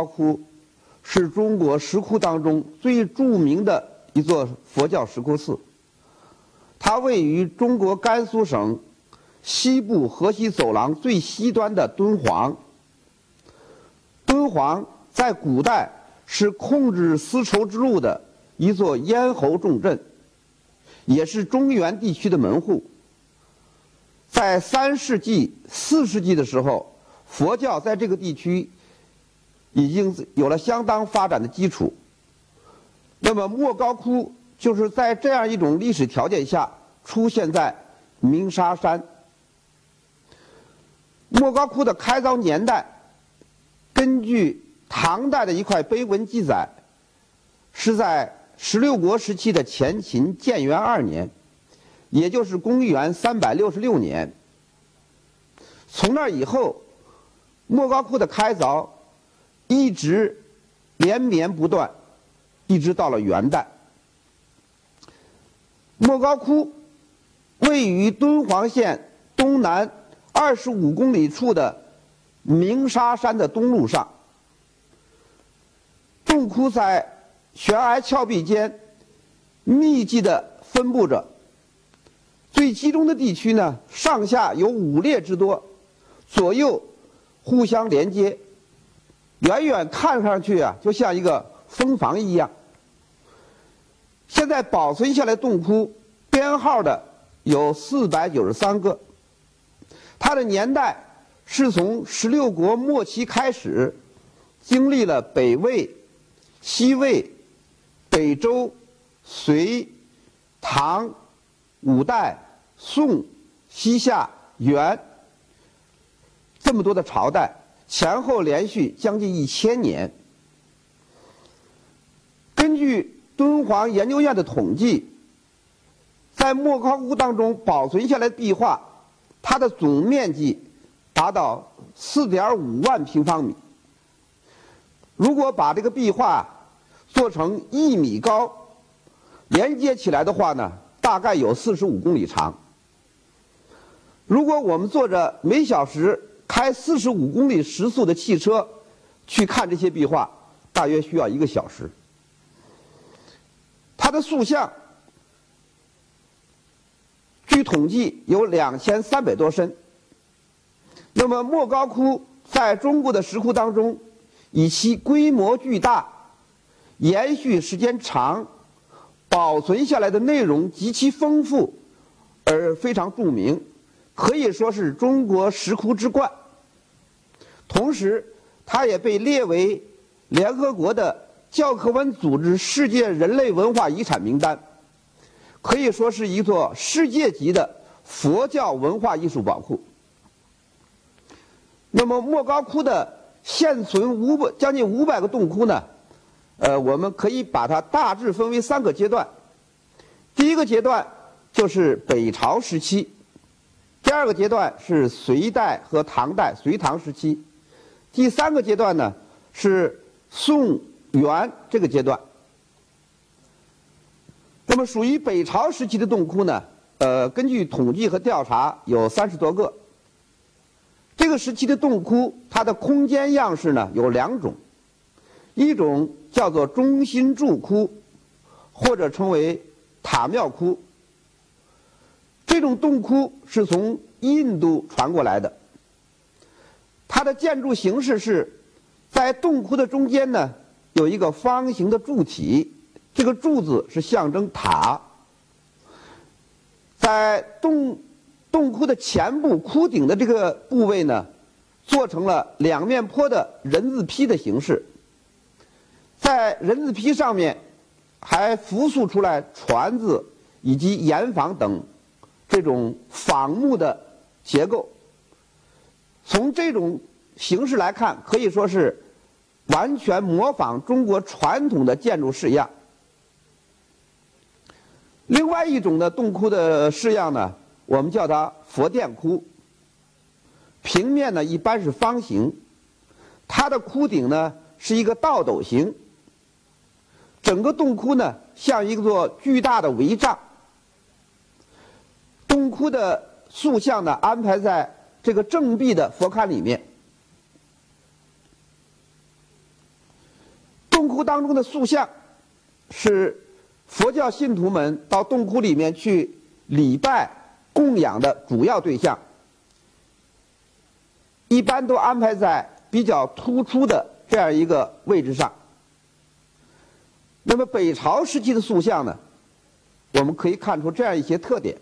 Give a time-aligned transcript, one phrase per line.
[0.00, 0.40] 莫高窟
[1.02, 5.58] 是中国石窟当中最著名的一座佛教石窟寺。
[6.78, 8.80] 它位于中国甘肃省
[9.42, 12.56] 西部河西走廊最西端的敦煌。
[14.24, 15.90] 敦煌在古代
[16.24, 18.22] 是控制丝绸之路的
[18.56, 20.00] 一座咽喉重镇，
[21.04, 22.84] 也是中原地区的门户。
[24.28, 26.94] 在三世纪、四世纪的时候，
[27.26, 28.70] 佛教在这个地区
[29.72, 31.92] 已经有了相当发展的基础。
[33.18, 36.70] 那么莫高窟就是在这样一种历史条件下
[37.04, 37.74] 出现在
[38.20, 39.02] 鸣沙山。
[41.28, 42.86] 莫高窟的开凿年代。
[43.92, 46.66] 根据唐代的一块碑文记载，
[47.74, 51.28] 是在十六国时期的前秦建元二年，
[52.08, 54.32] 也就是公元三百六十六年。
[55.92, 56.80] 从那以后，
[57.66, 58.88] 莫高窟的开凿
[59.70, 60.42] 一直
[60.96, 61.88] 连绵不断，
[62.66, 63.68] 一直到了元代。
[65.96, 66.72] 莫高窟
[67.60, 69.88] 位于敦煌县东南
[70.32, 71.84] 二十五公里处的。
[72.42, 74.08] 鸣沙山的东路上，
[76.24, 77.06] 洞窟在
[77.52, 78.80] 悬崖峭壁间
[79.62, 81.28] 密集地分布着。
[82.50, 85.62] 最集中的地区呢，上下有五列之多，
[86.26, 86.82] 左右
[87.42, 88.38] 互相连接，
[89.40, 92.50] 远远看上去啊，就像一个蜂房一样。
[94.28, 95.92] 现在保存下来洞窟
[96.30, 97.02] 编号的
[97.42, 98.98] 有四百九十三个，
[100.18, 101.04] 它的年代。
[101.52, 103.92] 是从十六国末期开始，
[104.62, 105.90] 经历了北魏、
[106.60, 107.28] 西魏、
[108.08, 108.72] 北周、
[109.24, 109.88] 隋、
[110.60, 111.12] 唐、
[111.80, 112.38] 五代、
[112.78, 113.24] 宋、
[113.68, 114.96] 西夏、元
[116.60, 117.50] 这么多的朝代，
[117.90, 120.14] 前后连续将近一千年。
[122.54, 125.10] 根据敦煌研究院的统计，
[126.34, 128.80] 在莫高窟当中保存下来的壁画，
[129.42, 130.58] 它的总面积。
[131.12, 133.54] 达到四点五万平方米。
[135.16, 136.48] 如果把这个壁画
[137.08, 138.50] 做成一米高，
[139.48, 140.72] 连接起来的话呢，
[141.02, 142.54] 大概有四十五公里长。
[144.26, 146.29] 如果我们坐着每小时
[146.60, 148.68] 开四十五公里时速的汽车
[149.26, 150.30] 去看这些壁画，
[150.74, 151.90] 大约需要一个小时。
[153.96, 154.70] 它的塑像，
[157.46, 159.74] 据统计有两千三百多身。
[161.14, 163.98] 那么莫高窟在中国的石窟当中，
[164.50, 166.06] 以其规模巨大、
[166.98, 168.46] 延续时间长、
[169.30, 171.72] 保存下来的内容极其丰富
[172.44, 173.64] 而非常著名，
[174.14, 176.30] 可以说是中国石窟之冠。
[177.70, 178.34] 同时，
[178.66, 179.82] 它也被列为
[180.28, 184.58] 联合国的教科文组织世界人类文化遗产名单，
[185.62, 189.80] 可以说是一座世界级的佛教文化艺术宝库。
[191.92, 195.84] 那么莫高窟的现存五百将近五百个洞窟呢，
[196.58, 199.26] 呃，我们可以把它大致分为三个阶段。
[200.34, 201.06] 第一个阶段
[201.52, 203.12] 就是北朝时期，
[204.02, 207.42] 第二个阶段是隋代和唐代隋唐时期，
[208.12, 209.14] 第三个阶段呢
[209.52, 210.00] 是
[210.30, 210.80] 宋
[211.12, 212.18] 元这个阶段。
[214.66, 216.62] 那么属于北朝时期的洞窟呢，
[216.98, 219.72] 呃，根据统计和调查有三十多个。
[221.16, 224.54] 这个时期的洞窟，它的空间样式呢有两种，
[225.54, 227.90] 一种叫做中心柱窟，
[228.72, 229.60] 或者称为
[230.02, 230.80] 塔庙窟。
[232.46, 235.52] 这种洞窟是从印度传过来的，
[237.12, 238.50] 它的建筑形式是
[239.10, 240.54] 在洞窟的中间呢
[240.92, 242.72] 有一个方形的柱体，
[243.12, 245.00] 这个柱子是象征塔，
[246.96, 247.98] 在洞。
[248.52, 251.24] 洞窟的前部窟顶的这个部位呢，
[251.84, 254.84] 做成了两面坡的人字梯的形式，
[256.18, 257.56] 在人字梯上面
[258.18, 260.24] 还复塑出来船子
[260.62, 261.80] 以及檐房等
[262.48, 263.96] 这种仿木的
[264.42, 264.88] 结构。
[266.30, 267.00] 从这种
[267.34, 269.02] 形式来看，可以说是
[269.66, 272.70] 完全模仿中国传统的建筑式样。
[275.26, 277.52] 另外一种的洞窟的式样呢？
[277.84, 279.42] 我们叫它佛殿窟，
[280.84, 282.54] 平面呢一般是方形，
[283.48, 285.92] 它的窟顶呢是一个倒斗形，
[287.42, 290.38] 整个洞窟呢像一座巨大的帷帐，
[292.46, 296.82] 洞窟的塑像呢安排在这个正壁的佛龛里面。
[300.88, 302.08] 洞窟当中的塑像，
[302.90, 303.38] 是
[303.86, 306.30] 佛教信徒们到洞窟里面去
[306.66, 307.30] 礼拜
[307.72, 309.18] 供养的主要对象，
[311.48, 315.50] 一般都安排在比较突出的这样一个位置上。
[317.42, 319.18] 那么北朝时期的塑像呢，
[320.12, 321.78] 我们可以看出这样一些特点：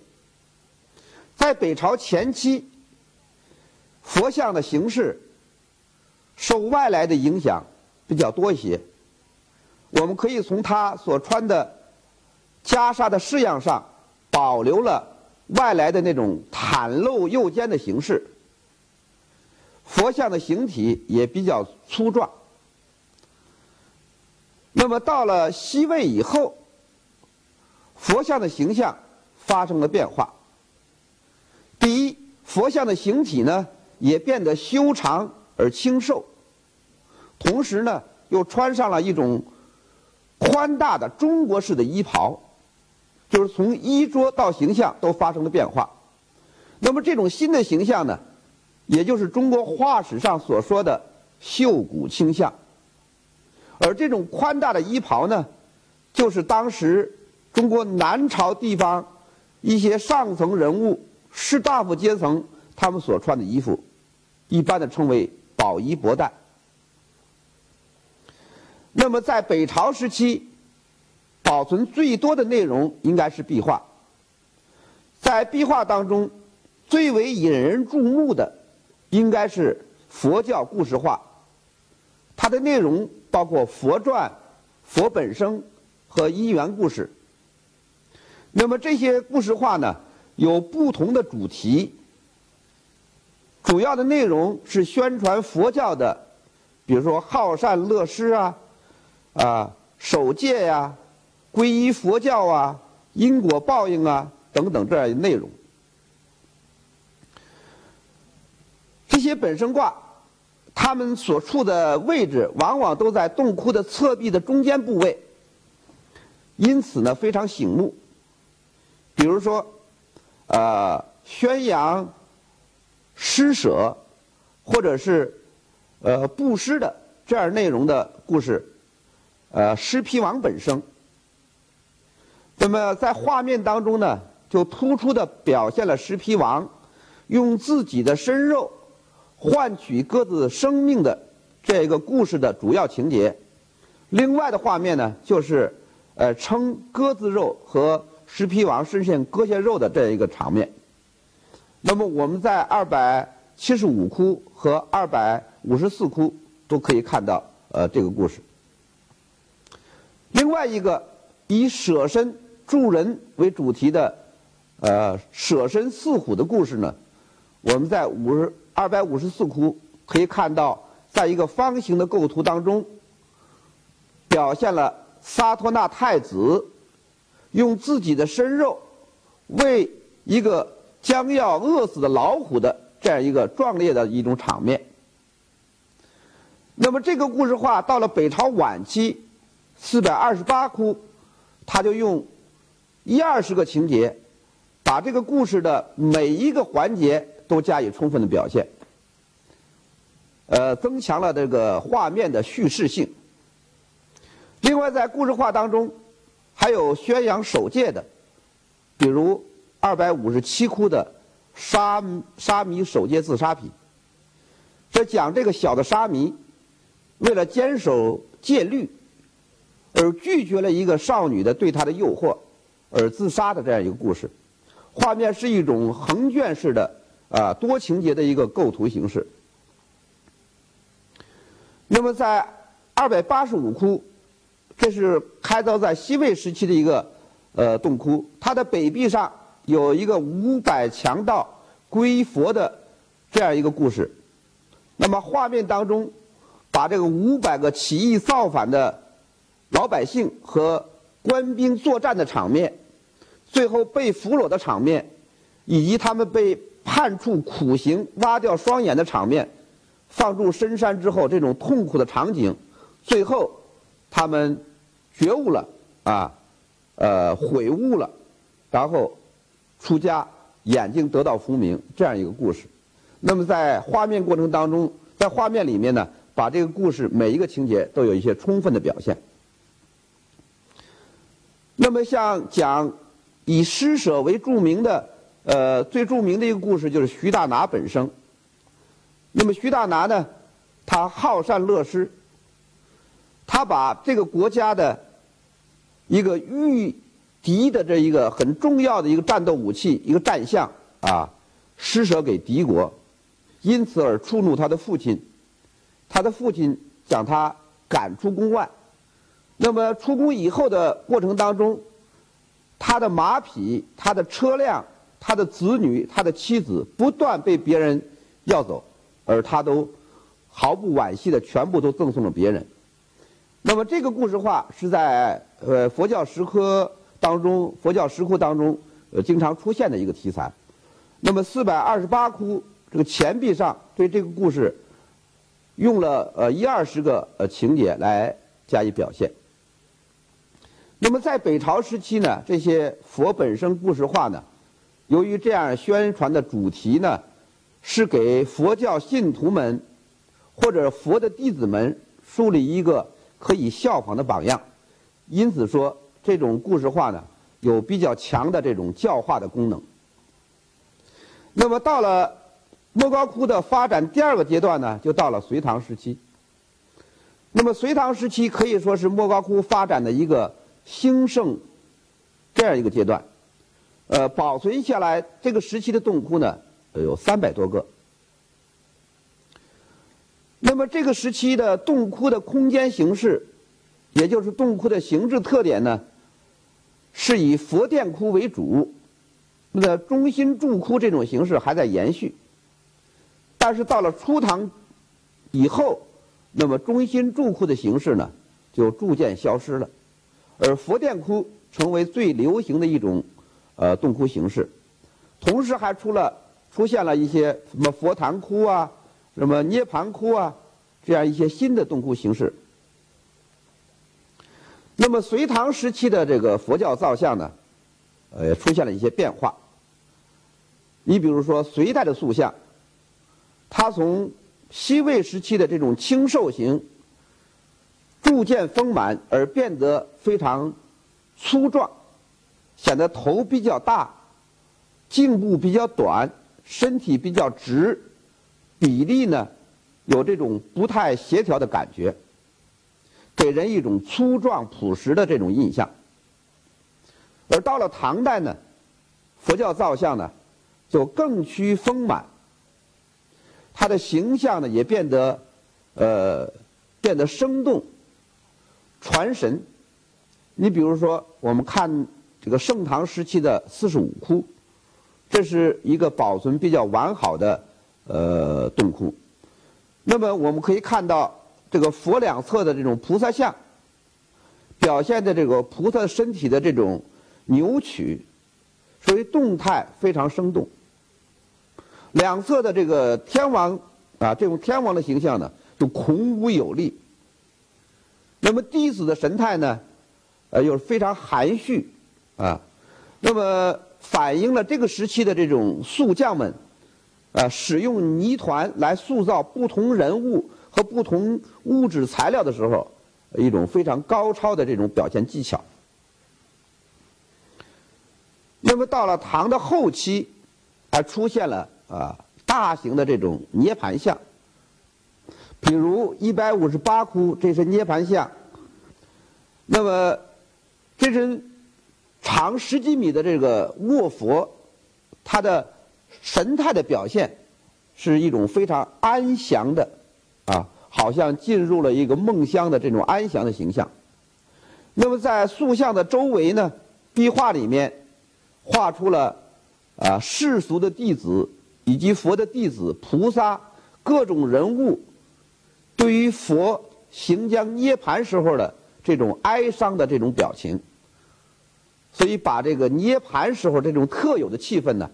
[1.34, 2.70] 在北朝前期，
[4.08, 5.20] 佛像的形式
[6.34, 7.62] 受外来的影响
[8.06, 8.80] 比较多一些。
[9.90, 11.78] 我们可以从他所穿的
[12.64, 13.86] 袈裟的式样上，
[14.30, 15.06] 保留了
[15.48, 18.26] 外来的那种袒露右肩的形式。
[19.84, 22.30] 佛像的形体也比较粗壮。
[24.72, 26.56] 那么到了西魏以后，
[27.94, 28.96] 佛像的形象
[29.36, 30.32] 发生了变化。
[31.78, 33.66] 第一，佛像的形体呢
[33.98, 36.24] 也变得修长而清瘦，
[37.38, 39.42] 同时呢又穿上了一种
[40.38, 42.40] 宽大的中国式的衣袍，
[43.28, 45.90] 就是从衣着到形象都发生了变化。
[46.80, 48.18] 那么这种新的形象呢，
[48.86, 51.00] 也就是中国画史上所说的
[51.40, 52.52] 秀骨清相。
[53.78, 55.46] 而这种宽大的衣袍呢，
[56.12, 57.18] 就是当时
[57.52, 59.04] 中国南朝地方
[59.60, 62.44] 一些上层人物、士大夫阶层
[62.80, 63.82] 他们所穿的衣服，
[64.46, 66.30] 一般的称为宝衣博带。
[68.92, 70.48] 那么在北朝时期，
[71.42, 73.82] 保存最多的内容应该是壁画。
[75.20, 76.30] 在壁画当中，
[76.86, 78.52] 最为引人注目的
[79.10, 81.20] 应该是佛教故事画，
[82.36, 83.10] 它的内容。
[83.30, 84.32] 包括佛传、
[84.84, 85.62] 佛本生
[86.08, 87.12] 和因缘故事。
[88.52, 89.94] 那么这些故事画呢，
[90.36, 91.94] 有不同的主题，
[93.68, 96.18] 主要的内容是宣传佛教的，
[96.86, 98.56] 比如说好善乐施啊，
[99.34, 100.94] 啊守戒呀、
[101.52, 102.80] 皈依佛教啊、
[103.12, 105.50] 因果报应啊等等这样的内容。
[109.06, 109.94] 这些本身卦。
[110.80, 115.18] 他们所处的位置往往都在洞窟的侧壁的中间部位，
[116.54, 117.92] 因此呢非常醒目。
[119.16, 119.66] 比如说，
[120.46, 122.08] 呃，宣扬
[123.20, 123.96] 施舍
[124.62, 125.34] 或者是
[126.00, 126.94] 呃布施的
[127.26, 128.64] 这样内容的故事，
[129.50, 130.80] 呃，施皮王本生。
[132.56, 136.70] 那么在画面当中呢，就突出的表现了施皮王
[137.26, 138.72] 用自己的身肉。
[139.40, 141.16] 换取鸽子生命的
[141.62, 143.36] 这个故事的主要情节。
[144.08, 145.72] 另外的画面呢，就是
[146.16, 150.68] 呃称鸽子肉和石皮王身上割下肉的这样一个场面。
[151.80, 156.34] 那么我们在二百七十五窟和二百五十四窟
[156.66, 158.40] 都可以看到呃这个故事。
[160.32, 161.02] 另外一个
[161.46, 164.14] 以舍身助人为主题的
[164.80, 166.94] 呃舍身饲虎的故事呢，
[167.60, 168.52] 我们在五十。
[168.74, 170.80] 二百五十四窟可以看到，
[171.10, 172.86] 在一个方形的构图当中，
[174.28, 176.64] 表现了萨托纳太子
[177.50, 178.78] 用自己的身肉
[179.48, 179.90] 为
[180.22, 184.84] 一个将要饿死的老虎的这样一个壮烈的一种场面。
[186.74, 189.24] 那么这个故事画到了北朝晚期，
[189.76, 190.96] 四百二十八窟，
[191.66, 192.26] 他就用
[193.04, 194.16] 一二十个情节，
[194.82, 197.26] 把这个故事的每一个环节。
[197.48, 198.68] 都加以充分的表现，
[200.48, 203.10] 呃，增强了这个画面的叙事性。
[204.60, 205.90] 另外，在故事画当中，
[206.54, 208.04] 还有宣扬守戒的，
[208.98, 209.42] 比如
[209.80, 211.14] 二百五十七窟的
[211.54, 212.02] 沙
[212.36, 213.70] 沙弥守戒自杀品，
[214.90, 216.34] 这讲这个小的沙弥
[217.18, 218.90] 为了坚守戒律，
[219.94, 222.36] 而拒绝了一个少女的对他的诱惑，
[222.90, 224.30] 而自杀的这样一个故事。
[224.92, 226.98] 画面是一种横卷式的。
[227.28, 229.26] 啊，多情节的一个构图形式。
[231.86, 232.42] 那么，在
[232.94, 234.02] 二百八十五窟，
[234.78, 237.12] 这是开凿在西魏时期的一个
[237.54, 239.30] 呃洞窟，它的北壁上
[239.68, 241.46] 有一个五百强盗
[241.88, 242.76] 归佛的
[243.30, 244.10] 这样一个故事。
[244.96, 246.10] 那么，画面当中
[246.72, 249.02] 把这个五百个起义造反的
[249.70, 250.84] 老百姓和
[251.22, 252.76] 官兵作战的场面，
[253.46, 255.08] 最后被俘虏的场面，
[255.64, 256.58] 以及他们被。
[256.90, 259.46] 判处苦刑、挖掉双眼的场面，
[260.08, 262.56] 放入深山之后，这种痛苦的场景，
[263.02, 263.50] 最后
[264.10, 264.58] 他们
[265.12, 265.68] 觉悟了
[266.04, 266.32] 啊，
[266.94, 268.08] 呃，悔悟了，
[268.70, 269.17] 然后
[269.88, 270.28] 出家，
[270.64, 272.66] 眼睛得到复明，这样一个故事。
[273.20, 279.16] 那么在画面过程当中，在画面里面呢，把这个故事每一个情节都有一些充分的表现。
[281.74, 282.92] 那么像讲
[283.46, 285.08] 以施舍为著名的，
[285.44, 288.10] 呃，最著名的一个故事就是徐大拿本生。
[289.32, 290.26] 那么徐大拿呢，
[290.84, 292.12] 他好善乐施，
[293.46, 295.02] 他把这个国家的
[296.08, 296.94] 一个御
[297.48, 301.26] 敌的这一个很重要的一个战斗武器，一个战象啊，
[301.78, 302.92] 施舍给敌国，
[303.62, 305.18] 因此而触怒他的父亲，
[306.10, 307.56] 他的父亲将他
[307.88, 308.68] 赶出宫外。
[309.56, 311.80] 那么出宫以后的过程当中，
[312.78, 314.84] 他的马匹、他的车辆、
[315.18, 318.10] 他的子女、他的妻子不断被别人
[318.44, 318.84] 要走，
[319.24, 319.88] 而他都
[320.48, 322.66] 毫不惋惜的全部都赠送了别人。
[323.62, 328.78] 那么这个故事话是在呃佛教石刻当中，佛教石窟当中
[329.10, 330.52] 呃经常出现的一个题材。
[331.20, 334.76] 那么四百二十八窟这个钱币上对这个故事
[335.76, 338.34] 用了呃一二十个呃情节来
[338.66, 339.30] 加以表现。
[341.00, 344.42] 那么在北朝时期呢，这些佛本身故事画呢，
[345.06, 347.20] 由于这样宣传的主题呢，
[347.82, 349.80] 是给佛教信徒们
[350.54, 353.08] 或者佛的弟子们树立一个
[353.38, 354.60] 可以效仿的榜样，
[355.28, 355.96] 因此说
[356.28, 357.24] 这种故事化呢，
[357.60, 359.82] 有比较强的这种教化的功能。
[361.54, 362.36] 那么到了
[362.92, 366.18] 莫高窟的发展第二个阶段呢，就到了隋唐时期。
[367.52, 370.54] 那么隋唐时期可以说是莫高窟发展的一个。
[370.84, 371.58] 兴盛
[372.54, 373.22] 这样一个阶段，
[374.06, 376.58] 呃，保存下来这个时期的洞窟呢，
[376.94, 377.84] 有三百多个。
[380.60, 383.46] 那么这个时期的洞窟的空间形式，
[384.14, 386.00] 也就是洞窟的形制特点呢，
[387.20, 388.94] 是以佛殿窟为主，
[389.72, 392.32] 那中心柱窟这种形式还在延续，
[393.58, 394.70] 但是到了初唐
[395.50, 396.00] 以后，
[396.52, 398.30] 那么中心柱窟的形式呢，
[398.72, 399.90] 就逐渐消失了。
[400.58, 403.24] 而佛殿窟成为最流行的一种，
[403.74, 404.70] 呃，洞窟形式，
[405.40, 406.32] 同时还出了
[406.72, 408.92] 出现了一些什么佛坛窟啊，
[409.36, 410.54] 什么涅盘窟啊，
[411.04, 412.54] 这样一些新的洞窟形式。
[415.00, 417.50] 那么隋唐时期的这个佛教造像呢，
[418.30, 419.54] 呃，出现了一些变化。
[421.04, 422.52] 你比如说隋代的塑像，
[423.70, 424.30] 它从
[424.70, 426.84] 西魏时期的这种清瘦型。
[428.20, 430.70] 逐渐丰满而变得非常
[431.36, 431.88] 粗壮，
[432.76, 434.12] 显得头比较大，
[435.08, 436.28] 颈部比较短，
[436.64, 437.98] 身体比较直，
[438.78, 439.48] 比例呢
[440.06, 442.14] 有这种不太协调的感觉，
[443.38, 445.88] 给人一种粗壮朴实的这种印象。
[447.48, 448.54] 而到了唐代呢，
[449.38, 450.30] 佛教造像呢
[450.88, 452.26] 就更趋丰满，
[453.72, 455.40] 它的形象呢也变得
[455.94, 456.52] 呃
[457.00, 457.82] 变得生动。
[459.00, 459.62] 传神，
[460.56, 462.06] 你比如说，我们看
[462.42, 464.44] 这个盛唐时期的四十五窟，
[465.30, 467.64] 这是一个保存比较完好的
[468.08, 469.14] 呃洞窟。
[470.02, 471.37] 那么我们可以看到，
[471.70, 473.54] 这个佛两侧的这种菩萨像，
[474.78, 477.02] 表现的这个菩萨身体的这种
[477.46, 478.24] 扭曲，
[479.00, 480.68] 所以动态非常生动。
[482.12, 483.78] 两侧的这个天王
[484.18, 486.98] 啊，这种天王的形象呢，就孔武有力。
[488.40, 489.78] 那么弟子的神态呢，
[490.50, 491.90] 呃，又非常含蓄，
[492.36, 492.60] 啊，
[493.20, 496.54] 那么反映了这个时期的这种塑匠们，
[497.32, 500.48] 啊，使用泥团来塑造不同人物
[500.78, 502.88] 和不同物质材料的时候，
[503.34, 505.60] 一种非常高超的这种表现技巧。
[508.60, 510.28] 那么到了唐的后期，
[510.92, 512.16] 还出现了啊
[512.46, 514.16] 大型的这种涅盘像。
[515.58, 518.30] 比如一百五十八窟，这是涅盘像。
[519.66, 520.16] 那么，
[520.96, 521.42] 这是
[522.22, 524.48] 长十几米的这个卧佛，
[525.24, 525.72] 它的
[526.22, 527.36] 神态的表现
[527.96, 529.88] 是一种非常安详的，
[530.88, 533.90] 好像进入了一个梦乡的这种安详的形象。
[534.94, 536.72] 那么在塑像的周围呢，
[537.14, 537.92] 壁画里面
[538.64, 539.36] 画出了
[539.96, 541.48] 啊世俗的弟子
[541.84, 543.60] 以及佛的弟子、菩萨
[544.02, 545.00] 各种人物。
[545.96, 550.80] 对于佛行将涅盘时候的这种哀伤的这种表情，
[552.12, 555.10] 所以把这个涅盘时候这种特有的气氛呢，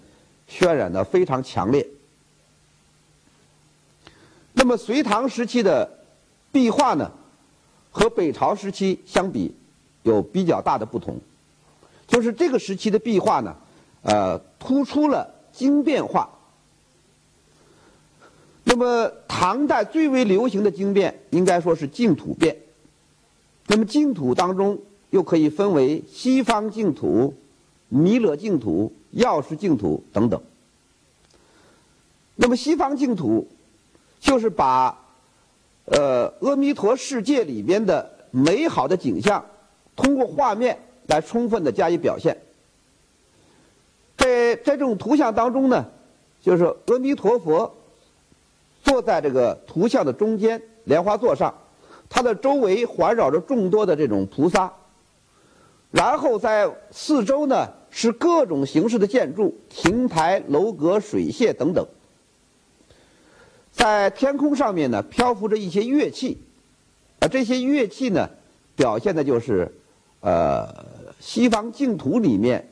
[0.48, 1.86] 渲染的非常强烈。
[4.64, 5.98] 那么隋唐时期的
[6.50, 7.12] 壁画呢，
[7.90, 9.54] 和北朝时期相比，
[10.04, 11.20] 有比较大的不同，
[12.08, 13.54] 就是这个时期的壁画呢，
[14.00, 16.30] 呃，突出了经变化。
[18.64, 22.56] 那么唐代最为流行的经变，应该说是净土变。
[23.66, 24.78] 那么净土当中
[25.10, 27.34] 又可以分为西方净土、
[27.90, 30.42] 弥勒净土、药师净土等等。
[32.36, 33.46] 那么西方净土
[34.24, 34.98] 就是把
[35.84, 39.44] 呃阿弥陀世界里边的美好的景象，
[39.94, 40.76] 通过画面
[41.08, 42.36] 来充分的加以表现。
[44.16, 45.84] 在在这种图像当中呢，
[46.40, 47.72] 就是阿弥陀佛。
[48.82, 51.54] 坐在这个图像的中间莲花座上，
[52.10, 54.70] 它的周围环绕着众多的这种菩萨，
[55.90, 61.86] 然后在四周呢是各种形式的建筑、亭台楼阁、水榭等等。
[63.74, 66.38] 在天空上面呢漂浮着一些乐器，
[67.18, 68.30] 啊，这些乐器呢
[68.76, 69.70] 表现的就是，
[70.20, 70.66] 呃，
[71.18, 72.66] 西方净土里面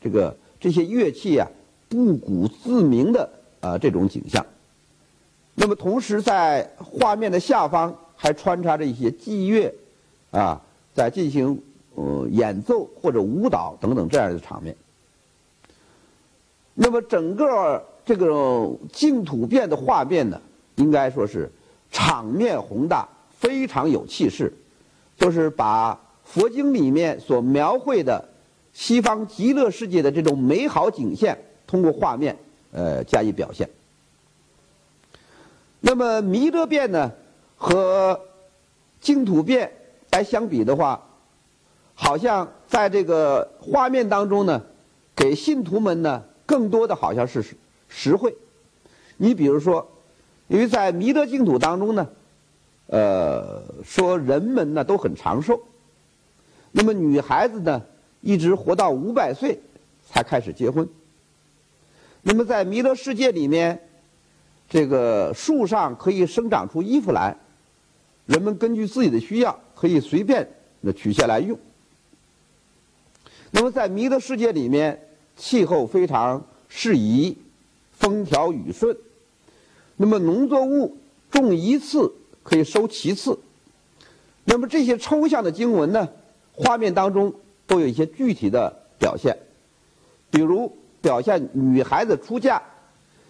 [0.00, 1.46] 这个这些乐器啊
[1.90, 3.30] 不鼓自鸣的
[3.60, 4.44] 啊这种景象。
[5.54, 9.72] 那么同时，在画面的下方还穿插着一些祭乐，
[10.30, 10.60] 啊，
[10.94, 11.62] 在进行
[11.94, 14.74] 呃演奏或者舞蹈等等这样的场面。
[16.72, 20.40] 那么整个这个净土变的画面呢，
[20.74, 21.48] 应该说是
[21.92, 24.52] 场面宏大，非常有气势，
[25.16, 28.28] 就是把佛经里面所描绘的
[28.72, 32.36] 西方极乐世界的这种美好景象，通过画面
[32.72, 33.70] 呃加以表现。
[35.78, 37.12] 那么弥勒变呢，
[37.56, 38.20] 和
[39.00, 39.70] 净土变
[40.10, 41.00] 来相比的话，
[41.94, 44.60] 好像在这个画面当中呢，
[45.14, 47.44] 给信徒们呢更多的好像是
[47.90, 48.34] 实惠。
[49.18, 49.86] 你比如说，
[50.48, 52.08] 因为在弥勒净土当中呢，
[52.86, 55.60] 呃，说人们呢都很长寿，
[56.72, 57.82] 那么女孩子呢
[58.22, 59.60] 一直活到五百岁
[60.08, 60.88] 才开始结婚。
[62.22, 63.78] 那么在弥勒世界里面。
[64.72, 67.36] 这个树上可以生长出衣服来，
[68.26, 70.48] 人们根据自己的需要可以随便
[70.80, 71.58] 的取下来用。
[73.50, 77.36] 那么在弥勒世界里面，气候非常适宜，
[78.00, 78.96] 风调雨顺。
[79.96, 80.96] 那么农作物
[81.30, 83.38] 种一次可以收七次。
[84.44, 86.08] 那么这些抽象的经文呢，
[86.52, 87.32] 画面当中
[87.68, 89.36] 都有一些具体的表现，
[90.30, 92.60] 比如表现女孩子出嫁。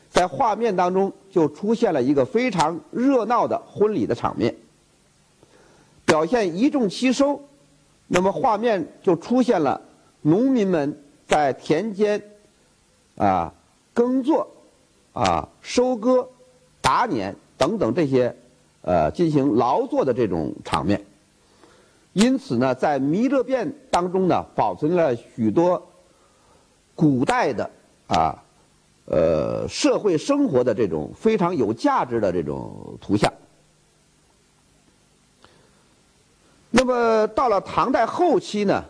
[0.09, 4.57] 在画面当中就出现了一个非常热闹的婚礼的场面，
[6.05, 7.41] 表现一众齐收，
[8.09, 9.81] 那么画面就出现了
[10.23, 12.21] 农民们在田间
[13.17, 13.55] 啊
[13.95, 14.51] 耕作
[15.21, 16.29] 啊收割
[16.81, 18.35] 打碾等等这些
[18.81, 21.05] 呃进行劳作的这种场面，
[22.15, 25.91] 因此呢，在弥勒变当中呢保存了许多
[26.95, 27.71] 古代的
[28.07, 28.43] 啊。
[29.07, 33.33] 呃，社会生活的这种非常有价值的这种图像。
[36.71, 38.85] 那么到了唐代后期呢，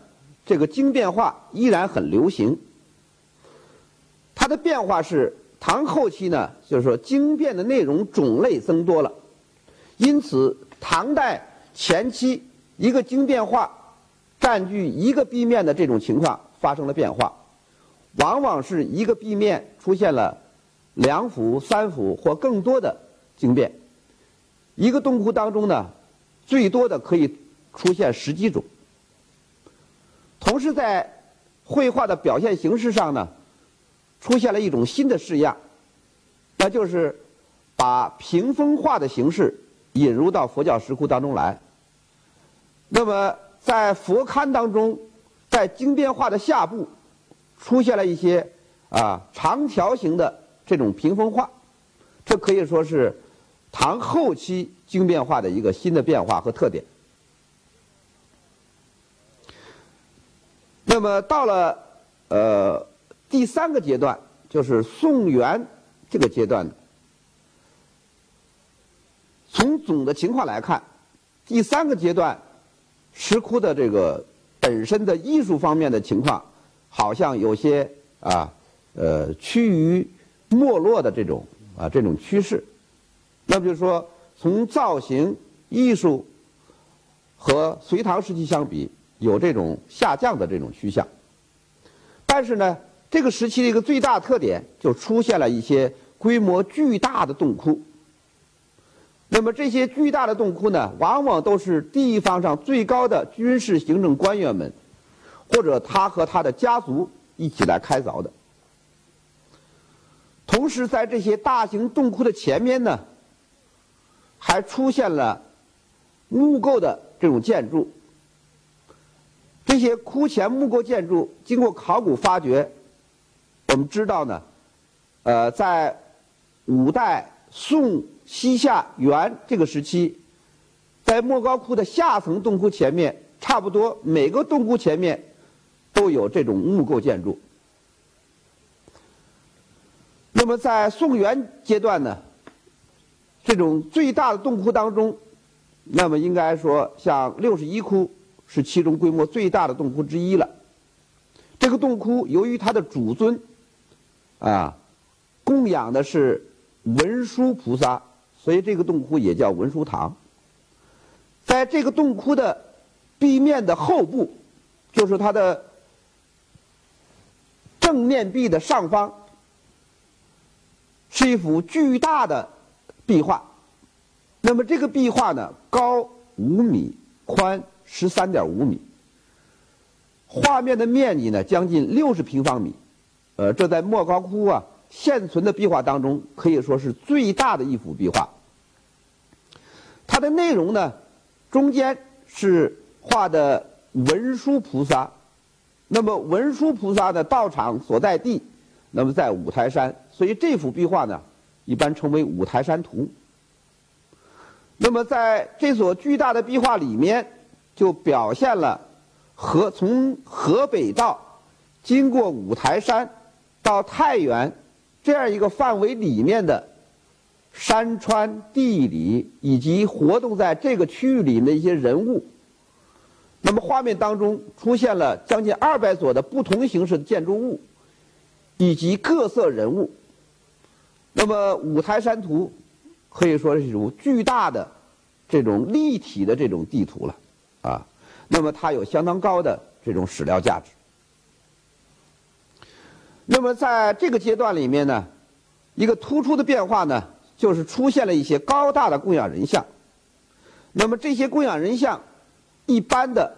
[0.45, 2.55] 这个经变化依然很流行。
[4.35, 9.13] 它的变化是唐后期呢，就是说经变的内容种类增多了，
[9.97, 12.43] 因此唐代前期
[12.77, 13.71] 一个经变化
[14.39, 17.31] 占据一个壁面的这种情况发生了变化。
[18.17, 20.35] 往往是一个壁面出现了
[20.95, 22.97] 两幅、三幅或更多的
[23.37, 23.71] 经变，
[24.75, 25.91] 一个洞窟当中呢，
[26.45, 27.37] 最多的可以
[27.75, 28.63] 出现十几种。
[30.39, 31.21] 同时，在
[31.63, 33.27] 绘画的表现形式上呢，
[34.21, 35.57] 出现了一种新的式样，
[36.55, 37.19] 那就是
[37.75, 39.59] 把屏风画的形式
[39.93, 41.59] 引入到佛教石窟当中来。
[42.87, 44.97] 那么，在佛龛当中，
[45.49, 46.87] 在经变画的下部。
[47.63, 48.51] 出现了一些
[48.89, 51.47] 啊长条形的这种屏风画，
[52.25, 53.15] 这可以说是
[53.71, 56.83] 唐后期经变化的一个新的变化和特点。
[60.85, 61.77] 那么到了
[62.29, 62.83] 呃
[63.31, 65.65] 第三个阶段，就是宋元
[66.09, 66.75] 这个阶段的
[69.49, 70.83] 从总的情况来看，
[71.47, 72.39] 第三个阶段
[73.13, 74.23] 石窟的这个
[74.59, 76.45] 本身的艺术方面的情况。
[76.93, 77.89] 好像有些
[78.19, 78.51] 啊，
[78.95, 80.05] 呃，趋于
[80.49, 82.61] 没落的这种啊这种趋势，
[83.45, 84.05] 那么就是说，
[84.37, 85.33] 从造型
[85.69, 86.25] 艺术
[87.37, 91.07] 和隋唐时期相比，有这种下降的这种趋向。
[92.25, 92.77] 但是呢，
[93.11, 97.79] 这个时期的一个最大特点，就出现了一些规模巨大的洞窟。
[99.29, 104.73] 那么这些巨大的洞窟呢，往往都是地方上最高的军事行政官员们。
[105.53, 108.31] 或者他和他的家族一起来开凿的。
[110.47, 112.97] 同时，在这些大型洞窟的前面呢，
[114.37, 115.41] 还出现了
[116.29, 117.91] 木构的这种建筑。
[119.65, 122.71] 这些窟前木构建筑经过考古发掘，
[123.71, 124.41] 我们知道呢，
[125.23, 125.97] 呃，在
[126.65, 130.19] 五代、宋、西夏、元这个时期，
[131.03, 135.23] 在莫高窟的下层洞窟前面，差不多每个洞窟前面
[135.93, 137.39] 都有这种木构建筑。
[140.33, 142.17] 那么在宋元阶段呢，
[143.43, 145.17] 这种最大的洞窟当中，
[145.85, 148.11] 那么应该说像六十一窟。
[148.53, 150.49] 是其中规模最大的洞窟之一了。
[151.57, 153.39] 这个洞窟由于它的主尊，
[154.41, 154.75] 啊，
[155.45, 156.45] 供养的是
[156.83, 158.01] 文殊菩萨，
[158.37, 160.13] 所以这个洞窟也叫文殊堂。
[161.45, 162.61] 在这个洞窟的
[163.17, 164.33] 壁面的后部，
[164.91, 165.63] 就是它的
[167.79, 169.13] 正面壁的上方，
[171.09, 172.49] 是一幅巨大的
[173.05, 173.45] 壁画。
[174.41, 176.93] 那么这个壁画呢，高五米，
[177.25, 177.63] 宽。
[177.93, 178.79] 十三点五米，
[180.25, 182.73] 画面的面积呢将近六十平方米，
[183.41, 188.29] 呃，这在莫高窟啊现存的壁画当中可以说是最大的一幅壁画。
[190.05, 190.93] 它的内容呢，
[191.49, 195.09] 中间是画的文殊菩萨，
[195.87, 198.43] 那么文殊菩萨的道场所在地，
[198.91, 201.19] 那么在五台山，所以这幅壁画呢
[201.65, 203.09] 一般称为五台山图。
[204.77, 207.25] 那么在这所巨大的壁画里面。
[207.73, 208.79] 就表现了
[209.33, 211.17] 河从河北道
[211.81, 213.09] 经过五台山
[213.61, 214.51] 到太原
[215.03, 216.67] 这样一个范围里面的
[217.53, 222.25] 山川地理以及活动在这个区域里的一些人物。
[223.41, 227.59] 那么画面当中出现了将近二百所的不同形式的建筑物
[228.57, 229.91] 以及各色人物。
[231.13, 232.51] 那么五台山图
[233.09, 234.69] 可以说是一种巨大的
[235.27, 237.15] 这种立体的这种地图了。
[237.61, 237.85] 啊，
[238.27, 240.71] 那么它有相当高的这种史料价值。
[243.33, 245.07] 那么在这个阶段里面呢，
[245.75, 247.01] 一个突出的变化呢，
[247.37, 249.65] 就是出现了一些高大的供养人像。
[250.73, 252.01] 那么这些供养人像，
[252.65, 253.33] 一般的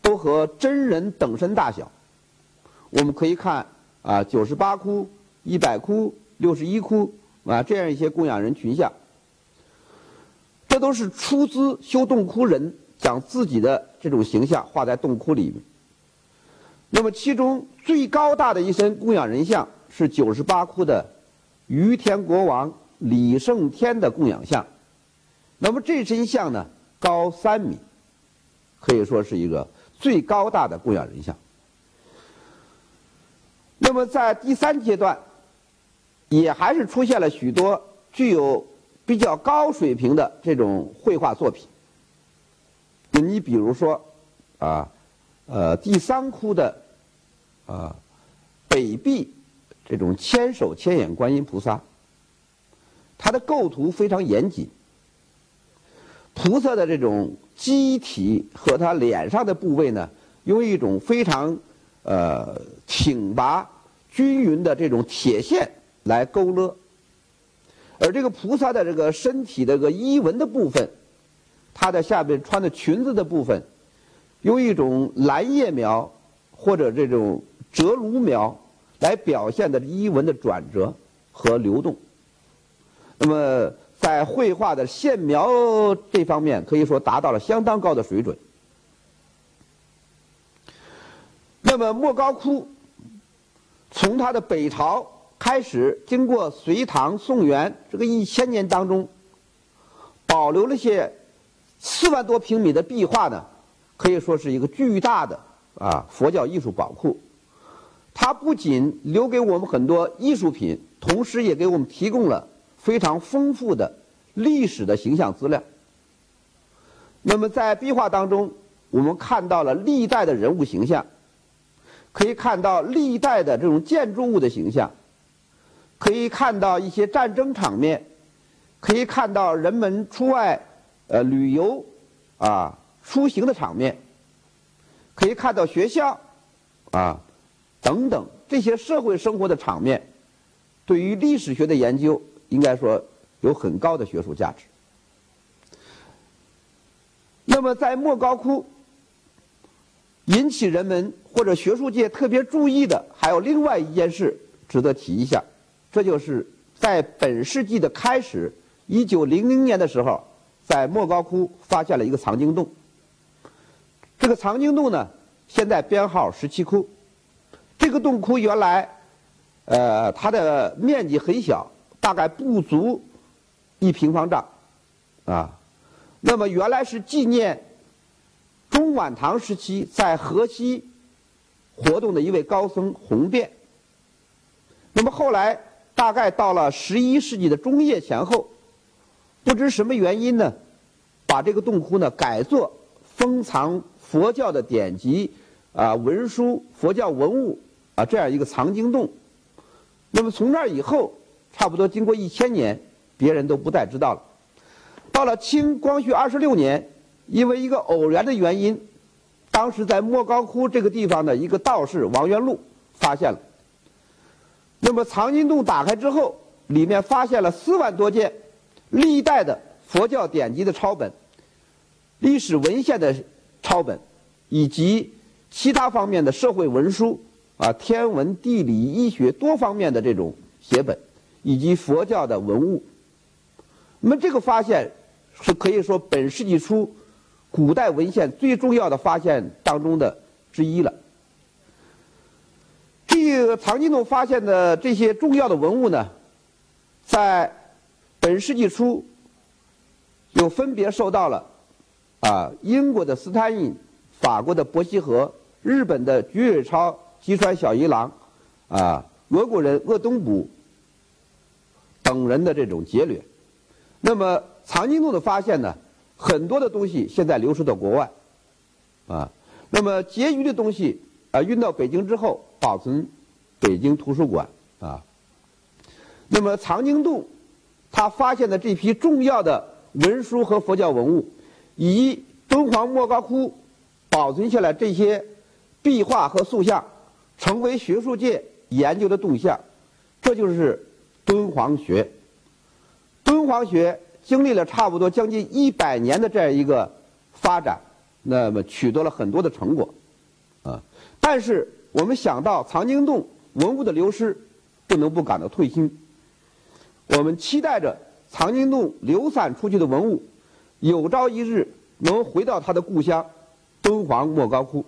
[0.00, 1.92] 都和真人等身大小。
[2.88, 3.66] 我们可以看
[4.00, 5.06] 啊，九十八窟、
[5.42, 7.12] 一百窟、六十一窟
[7.44, 8.90] 啊，这样一些供养人群像，
[10.66, 12.74] 这都是出资修洞窟人。
[12.98, 15.62] 将自己的这种形象画在洞窟里面。
[16.90, 21.04] 那么，其中最高大的一身供养人像是九十八窟的
[21.66, 24.64] 于田国王李胜天的供养像。
[25.58, 26.66] 那么这身像呢，
[26.98, 27.76] 高三米，
[28.80, 29.68] 可以说是一个
[29.98, 31.36] 最高大的供养人像。
[33.78, 35.18] 那么在第三阶段，
[36.28, 38.66] 也还是出现了许多具有
[39.04, 41.66] 比较高水平的这种绘画作品。
[43.10, 44.02] 你比如说，
[44.58, 44.88] 啊，
[45.46, 46.82] 呃，第三窟的，
[47.66, 47.96] 啊，
[48.68, 49.32] 北壁
[49.84, 51.80] 这种千手千眼观音菩萨，
[53.16, 54.68] 它的构图非常严谨，
[56.34, 60.10] 菩萨的这种机体和他脸上的部位呢，
[60.44, 61.58] 用一种非常
[62.02, 63.70] 呃挺拔
[64.10, 65.70] 均匀的这种铁线
[66.02, 66.76] 来勾勒，
[68.00, 70.90] 而这个菩萨的这个身体的个衣纹的部分。
[71.78, 73.62] 他的下边穿的裙子的部分，
[74.46, 76.08] 用一种蓝叶描
[76.52, 78.56] 或者这种折芦描
[79.00, 80.94] 来表现的衣纹的转折
[81.32, 81.96] 和流动。
[83.18, 88.38] 那么在绘画的线描这方面，可以说达到了相当高的水准。
[91.62, 92.68] 那么莫高窟
[93.90, 99.08] 从它的北朝开始，经过隋唐宋元这个一千年当中，
[100.24, 101.12] 保留了些。
[101.78, 103.44] 四万多平米的壁画呢，
[103.96, 105.38] 可以说是一个巨大的
[105.78, 107.18] 啊佛教艺术宝库。
[108.14, 113.92] 它不仅留给我们很多艺术品，同时也给我们提供了非常丰富的
[114.34, 115.62] 历史的形象资料。
[117.22, 118.52] 那么在壁画当中，
[118.90, 121.04] 我们看到了历代的人物形象，
[122.12, 124.90] 可以看到历代的这种建筑物的形象，
[125.98, 128.06] 可以看到一些战争场面，
[128.80, 130.60] 可以看到人们出外。
[131.08, 131.84] 呃，旅游
[132.36, 132.76] 啊，
[133.08, 133.96] 出行的场面，
[135.14, 136.20] 可以看到学校
[136.90, 137.20] 啊
[137.80, 140.04] 等等这些社会生活的场面，
[140.84, 143.00] 对于历史学的研究，应该说
[143.42, 144.64] 有很高的学术价值。
[147.44, 148.66] 那么，在莫高窟
[150.24, 154.36] 引起人们或者学术界特别注意的，还有另外一件事
[154.68, 155.40] 值得提一下，
[155.92, 158.52] 这就是在本世纪的开始，
[158.88, 160.20] 一九零零年的时候。
[160.66, 162.68] 在莫高窟发现了一个藏经洞。
[164.26, 165.08] 这个藏经洞呢，
[165.46, 166.84] 现在编号十七窟。
[167.78, 168.96] 这个洞窟原来，
[169.66, 171.64] 呃，它的面积很小，
[172.00, 173.00] 大概不足
[173.78, 174.44] 一平方丈，
[175.26, 175.56] 啊，
[176.22, 177.62] 那么原来是纪念
[178.68, 180.84] 中晚唐时期在河西
[181.76, 183.48] 活动的一位高僧弘辩。
[184.92, 185.56] 那么后来
[185.94, 188.48] 大概到了十一世纪的中叶前后，
[189.44, 190.52] 不知什么原因呢，
[191.28, 192.72] 把这个洞窟呢改作
[193.16, 195.30] 封藏佛教的典籍
[195.72, 197.58] 啊文书、佛教文物。
[197.96, 199.08] 啊，这样一个藏经洞，
[200.10, 201.14] 那么从那以后，
[201.50, 202.78] 差不多经过一千年，
[203.16, 204.22] 别人都不再知道了。
[205.10, 206.90] 到了清光绪二十六年，
[207.26, 208.86] 因为一个偶然的原因，
[209.50, 212.60] 当时在莫高窟这个地方的一个道士王元禄
[212.92, 213.38] 发现了。
[214.80, 218.30] 那么藏经洞打开之后，里面发现了四万多件
[218.90, 221.10] 历代的佛教典籍的抄本、
[222.18, 223.14] 历史文献的
[223.66, 223.98] 抄本，
[224.48, 225.12] 以及
[225.50, 227.20] 其他方面的社会文书。
[227.56, 230.96] 啊，天文、地理、医学多方面的这种写本，
[231.42, 232.84] 以及佛教的文物，
[234.00, 234.92] 那么这个发现
[235.40, 236.94] 是可以说本世纪初
[237.50, 240.18] 古代文献最重要的发现当中的
[240.52, 240.92] 之一了。
[243.06, 246.10] 这个藏经洞发现的这些重要的文物呢，
[247.06, 247.50] 在
[248.20, 249.02] 本世纪初
[250.34, 251.42] 又分别受到了
[252.20, 253.74] 啊英国的斯坦因、
[254.20, 256.98] 法国的伯希和、日本的菊水超。
[257.18, 258.12] 吉川小一郎，
[258.68, 260.46] 啊，俄国人鄂东卜
[262.04, 263.20] 等人的这种劫掠，
[264.00, 265.74] 那么藏经洞的发现呢，
[266.16, 268.10] 很多的东西现在流失到国外，
[269.08, 269.28] 啊，
[269.70, 271.00] 那么结余的东西
[271.32, 273.08] 啊运到北京之后保存
[273.58, 274.46] 北京图书馆
[274.78, 275.02] 啊，
[276.28, 277.26] 那么藏经洞
[277.90, 281.26] 他发现的这批重要的文书和佛教文物，
[281.76, 283.56] 以敦煌莫高窟
[284.10, 285.24] 保存下来这些
[285.80, 286.84] 壁画和塑像。
[287.38, 289.60] 成为学术界研究的对象，
[290.22, 290.82] 这就是
[291.22, 292.10] 敦煌学。
[293.22, 296.90] 敦煌学经历了差不多将近一百年的这样一个
[297.34, 297.78] 发展，
[298.22, 299.92] 那么取得了很多的成果，
[300.62, 300.82] 啊！
[301.20, 304.34] 但是我们想到藏经洞文物的流失，
[304.86, 305.98] 不能不感到痛心。
[307.08, 307.94] 我们期待着
[308.30, 310.22] 藏经洞流散出去的文物，
[310.80, 313.24] 有朝一日能回到他的故乡——
[313.80, 314.84] 敦煌莫高窟。